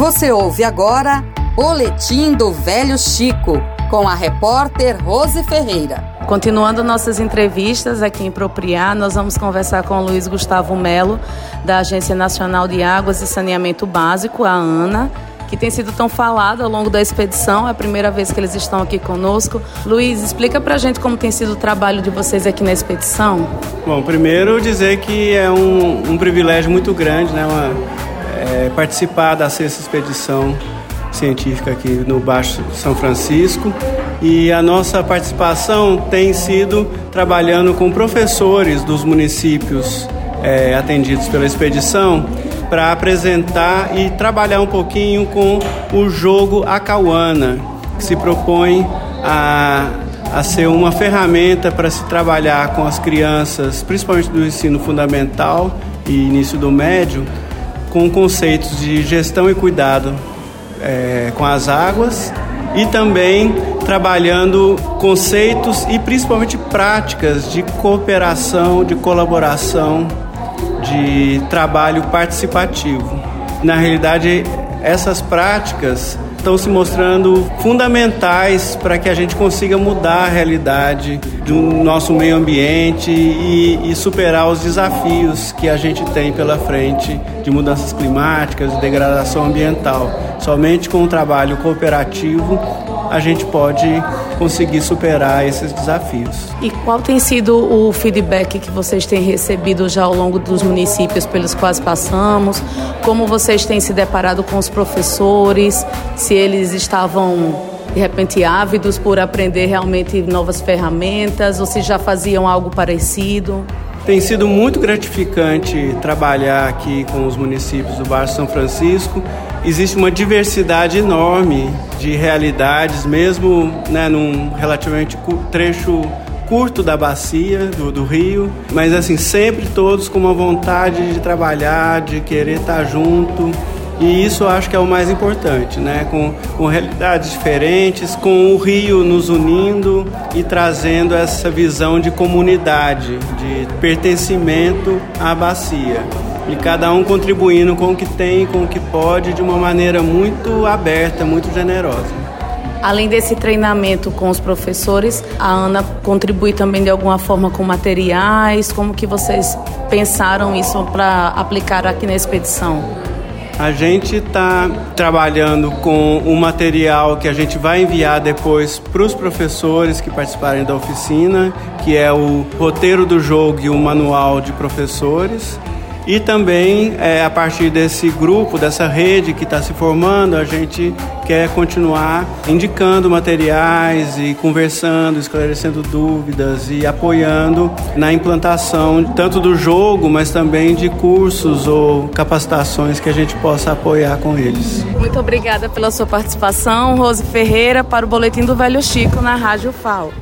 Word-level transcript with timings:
Você 0.00 0.32
ouve 0.32 0.64
agora 0.64 1.22
Boletim 1.54 2.32
do 2.32 2.50
Velho 2.50 2.96
Chico, 2.96 3.60
com 3.90 4.08
a 4.08 4.14
repórter 4.14 4.96
Rose 5.04 5.44
Ferreira. 5.44 6.02
Continuando 6.26 6.82
nossas 6.82 7.20
entrevistas 7.20 8.02
aqui 8.02 8.24
em 8.24 8.30
Propriar, 8.30 8.96
nós 8.96 9.14
vamos 9.14 9.36
conversar 9.36 9.82
com 9.82 9.98
o 9.98 10.02
Luiz 10.06 10.26
Gustavo 10.26 10.74
Melo, 10.74 11.20
da 11.66 11.80
Agência 11.80 12.14
Nacional 12.14 12.66
de 12.66 12.82
Águas 12.82 13.20
e 13.20 13.26
Saneamento 13.26 13.84
Básico, 13.84 14.42
a 14.42 14.52
ANA, 14.52 15.10
que 15.48 15.56
tem 15.56 15.68
sido 15.68 15.92
tão 15.92 16.08
falado 16.08 16.62
ao 16.62 16.70
longo 16.70 16.88
da 16.88 17.02
expedição. 17.02 17.68
É 17.68 17.72
a 17.72 17.74
primeira 17.74 18.10
vez 18.10 18.32
que 18.32 18.40
eles 18.40 18.54
estão 18.54 18.80
aqui 18.80 18.98
conosco. 18.98 19.60
Luiz, 19.84 20.22
explica 20.22 20.62
pra 20.62 20.78
gente 20.78 20.98
como 20.98 21.18
tem 21.18 21.30
sido 21.30 21.52
o 21.52 21.56
trabalho 21.56 22.00
de 22.00 22.08
vocês 22.08 22.46
aqui 22.46 22.64
na 22.64 22.72
expedição. 22.72 23.46
Bom, 23.86 24.00
primeiro 24.02 24.62
dizer 24.62 24.98
que 25.00 25.36
é 25.36 25.50
um, 25.50 26.12
um 26.12 26.16
privilégio 26.16 26.70
muito 26.70 26.94
grande, 26.94 27.34
né? 27.34 27.44
Uma, 27.44 27.99
é, 28.50 28.70
participar 28.74 29.34
da 29.34 29.48
sexta 29.48 29.80
expedição 29.80 30.56
científica 31.12 31.72
aqui 31.72 31.88
no 31.88 32.18
Baixo 32.20 32.62
São 32.74 32.94
Francisco. 32.94 33.72
E 34.22 34.52
a 34.52 34.60
nossa 34.60 35.02
participação 35.02 36.08
tem 36.10 36.32
sido 36.32 36.86
trabalhando 37.10 37.74
com 37.74 37.90
professores 37.90 38.84
dos 38.84 39.02
municípios 39.02 40.08
é, 40.42 40.74
atendidos 40.74 41.28
pela 41.28 41.46
expedição 41.46 42.26
para 42.68 42.92
apresentar 42.92 43.98
e 43.98 44.10
trabalhar 44.10 44.60
um 44.60 44.66
pouquinho 44.66 45.26
com 45.26 45.58
o 45.92 46.08
jogo 46.08 46.64
Acauana, 46.64 47.58
que 47.96 48.04
se 48.04 48.14
propõe 48.14 48.86
a, 49.24 49.88
a 50.32 50.42
ser 50.42 50.68
uma 50.68 50.92
ferramenta 50.92 51.72
para 51.72 51.90
se 51.90 52.04
trabalhar 52.04 52.74
com 52.74 52.86
as 52.86 52.98
crianças, 52.98 53.82
principalmente 53.82 54.30
do 54.30 54.44
ensino 54.44 54.78
fundamental 54.78 55.76
e 56.06 56.12
início 56.12 56.56
do 56.56 56.70
médio, 56.70 57.26
com 57.90 58.08
conceitos 58.08 58.80
de 58.80 59.02
gestão 59.02 59.50
e 59.50 59.54
cuidado 59.54 60.14
é, 60.80 61.32
com 61.36 61.44
as 61.44 61.68
águas 61.68 62.32
e 62.74 62.86
também 62.86 63.52
trabalhando 63.84 64.76
conceitos 64.98 65.84
e 65.90 65.98
principalmente 65.98 66.56
práticas 66.56 67.52
de 67.52 67.62
cooperação, 67.62 68.84
de 68.84 68.94
colaboração, 68.94 70.06
de 70.82 71.40
trabalho 71.50 72.04
participativo. 72.04 73.20
Na 73.62 73.74
realidade, 73.74 74.44
essas 74.82 75.20
práticas 75.20 76.18
estão 76.40 76.56
se 76.56 76.68
mostrando 76.68 77.46
fundamentais 77.60 78.74
para 78.74 78.98
que 78.98 79.08
a 79.08 79.14
gente 79.14 79.36
consiga 79.36 79.76
mudar 79.76 80.24
a 80.24 80.28
realidade 80.28 81.20
do 81.44 81.54
nosso 81.54 82.14
meio 82.14 82.36
ambiente 82.36 83.10
e, 83.10 83.90
e, 83.90 83.94
superar 83.94 84.48
os 84.48 84.60
desafios 84.60 85.52
que 85.52 85.68
a 85.68 85.76
gente 85.76 86.02
tem 86.12 86.32
pela 86.32 86.56
frente 86.58 87.20
de 87.42 87.50
mudanças 87.50 87.92
climáticas, 87.92 88.72
de 88.72 88.80
degradação 88.80 89.44
ambiental. 89.44 90.10
Somente 90.40 90.88
com 90.88 91.02
um 91.02 91.06
trabalho 91.06 91.58
cooperativo 91.58 92.58
a 93.10 93.18
gente 93.18 93.44
pode 93.46 93.86
conseguir 94.38 94.80
superar 94.80 95.44
esses 95.44 95.72
desafios. 95.72 96.46
E 96.62 96.70
qual 96.70 97.02
tem 97.02 97.18
sido 97.18 97.56
o 97.56 97.92
feedback 97.92 98.60
que 98.60 98.70
vocês 98.70 99.04
têm 99.04 99.20
recebido 99.22 99.88
já 99.88 100.04
ao 100.04 100.14
longo 100.14 100.38
dos 100.38 100.62
municípios 100.62 101.26
pelos 101.26 101.52
quais 101.52 101.80
passamos? 101.80 102.62
Como 103.02 103.26
vocês 103.26 103.66
têm 103.66 103.80
se 103.80 103.92
deparado 103.92 104.44
com 104.44 104.56
os 104.56 104.68
professores? 104.68 105.84
Se 106.14 106.34
eles 106.34 106.72
estavam 106.72 107.68
de 107.92 107.98
repente 107.98 108.44
ávidos 108.44 108.96
por 108.96 109.18
aprender 109.18 109.66
realmente 109.66 110.22
novas 110.22 110.60
ferramentas 110.60 111.58
ou 111.58 111.66
se 111.66 111.82
já 111.82 111.98
faziam 111.98 112.46
algo 112.46 112.70
parecido? 112.70 113.66
Tem 114.06 114.20
sido 114.20 114.46
muito 114.46 114.78
gratificante 114.78 115.96
trabalhar 116.00 116.68
aqui 116.68 117.04
com 117.10 117.26
os 117.26 117.36
municípios 117.36 117.96
do 117.96 118.04
Baixo 118.04 118.36
São 118.36 118.46
Francisco 118.46 119.20
existe 119.64 119.96
uma 119.96 120.10
diversidade 120.10 120.98
enorme 120.98 121.70
de 121.98 122.16
realidades, 122.16 123.04
mesmo 123.04 123.82
né, 123.88 124.08
num 124.08 124.52
relativamente 124.54 125.18
trecho 125.50 126.02
curto 126.48 126.82
da 126.82 126.96
bacia 126.96 127.66
do, 127.66 127.92
do, 127.92 128.04
rio, 128.04 128.50
mas 128.72 128.92
assim 128.92 129.16
sempre 129.16 129.66
todos 129.66 130.08
com 130.08 130.18
uma 130.18 130.34
vontade 130.34 131.12
de 131.12 131.20
trabalhar, 131.20 132.00
de 132.00 132.20
querer 132.20 132.56
estar 132.56 132.84
junto. 132.84 133.52
E 134.00 134.24
isso 134.24 134.44
eu 134.44 134.48
acho 134.48 134.68
que 134.68 134.74
é 134.74 134.78
o 134.78 134.86
mais 134.86 135.10
importante, 135.10 135.78
né? 135.78 136.08
Com, 136.10 136.34
com 136.56 136.66
realidades 136.66 137.30
diferentes, 137.32 138.16
com 138.16 138.54
o 138.54 138.56
rio 138.56 139.04
nos 139.04 139.28
unindo 139.28 140.06
e 140.34 140.42
trazendo 140.42 141.14
essa 141.14 141.50
visão 141.50 142.00
de 142.00 142.10
comunidade, 142.10 143.18
de 143.18 143.68
pertencimento 143.78 145.00
à 145.20 145.34
bacia 145.34 146.02
e 146.50 146.56
cada 146.56 146.92
um 146.92 147.04
contribuindo 147.04 147.76
com 147.76 147.92
o 147.92 147.96
que 147.96 148.06
tem, 148.06 148.46
com 148.46 148.64
o 148.64 148.68
que 148.68 148.80
pode, 148.80 149.32
de 149.32 149.42
uma 149.42 149.56
maneira 149.56 150.02
muito 150.02 150.66
aberta, 150.66 151.24
muito 151.24 151.52
generosa. 151.54 152.20
Além 152.82 153.08
desse 153.08 153.36
treinamento 153.36 154.10
com 154.10 154.30
os 154.30 154.40
professores, 154.40 155.22
a 155.38 155.50
Ana 155.50 155.82
contribui 156.02 156.52
também 156.54 156.82
de 156.82 156.88
alguma 156.88 157.18
forma 157.18 157.50
com 157.50 157.62
materiais. 157.62 158.72
Como 158.72 158.94
que 158.94 159.06
vocês 159.06 159.56
pensaram 159.90 160.56
isso 160.56 160.82
para 160.84 161.28
aplicar 161.28 161.86
aqui 161.86 162.06
na 162.06 162.14
expedição? 162.14 162.82
A 163.58 163.72
gente 163.72 164.16
está 164.16 164.70
trabalhando 164.96 165.70
com 165.70 166.22
um 166.24 166.34
material 166.34 167.18
que 167.18 167.28
a 167.28 167.32
gente 167.34 167.58
vai 167.58 167.82
enviar 167.82 168.18
depois 168.18 168.78
para 168.78 169.02
os 169.02 169.12
professores 169.12 170.00
que 170.00 170.08
participarem 170.08 170.64
da 170.64 170.74
oficina, 170.74 171.52
que 171.84 171.94
é 171.94 172.10
o 172.10 172.46
roteiro 172.58 173.04
do 173.04 173.20
jogo 173.20 173.60
e 173.60 173.68
o 173.68 173.76
manual 173.76 174.40
de 174.40 174.50
professores. 174.52 175.60
E 176.06 176.18
também, 176.18 176.94
é, 176.98 177.24
a 177.24 177.30
partir 177.30 177.70
desse 177.70 178.08
grupo, 178.10 178.58
dessa 178.58 178.86
rede 178.86 179.32
que 179.32 179.44
está 179.44 179.62
se 179.62 179.72
formando, 179.72 180.36
a 180.36 180.44
gente 180.44 180.94
quer 181.26 181.48
continuar 181.50 182.26
indicando 182.48 183.08
materiais 183.08 184.18
e 184.18 184.34
conversando, 184.34 185.18
esclarecendo 185.18 185.82
dúvidas 185.82 186.70
e 186.70 186.86
apoiando 186.86 187.70
na 187.96 188.12
implantação 188.12 189.04
tanto 189.04 189.38
do 189.38 189.54
jogo, 189.54 190.08
mas 190.08 190.30
também 190.30 190.74
de 190.74 190.88
cursos 190.88 191.68
ou 191.68 192.08
capacitações 192.08 192.98
que 192.98 193.08
a 193.08 193.14
gente 193.14 193.36
possa 193.36 193.72
apoiar 193.72 194.16
com 194.18 194.36
eles. 194.36 194.84
Muito 194.98 195.18
obrigada 195.18 195.68
pela 195.68 195.90
sua 195.90 196.06
participação, 196.06 196.96
Rose 196.96 197.22
Ferreira, 197.24 197.84
para 197.84 198.04
o 198.04 198.08
Boletim 198.08 198.44
do 198.44 198.56
Velho 198.56 198.82
Chico 198.82 199.20
na 199.20 199.36
Rádio 199.36 199.72
FAO. 199.72 200.12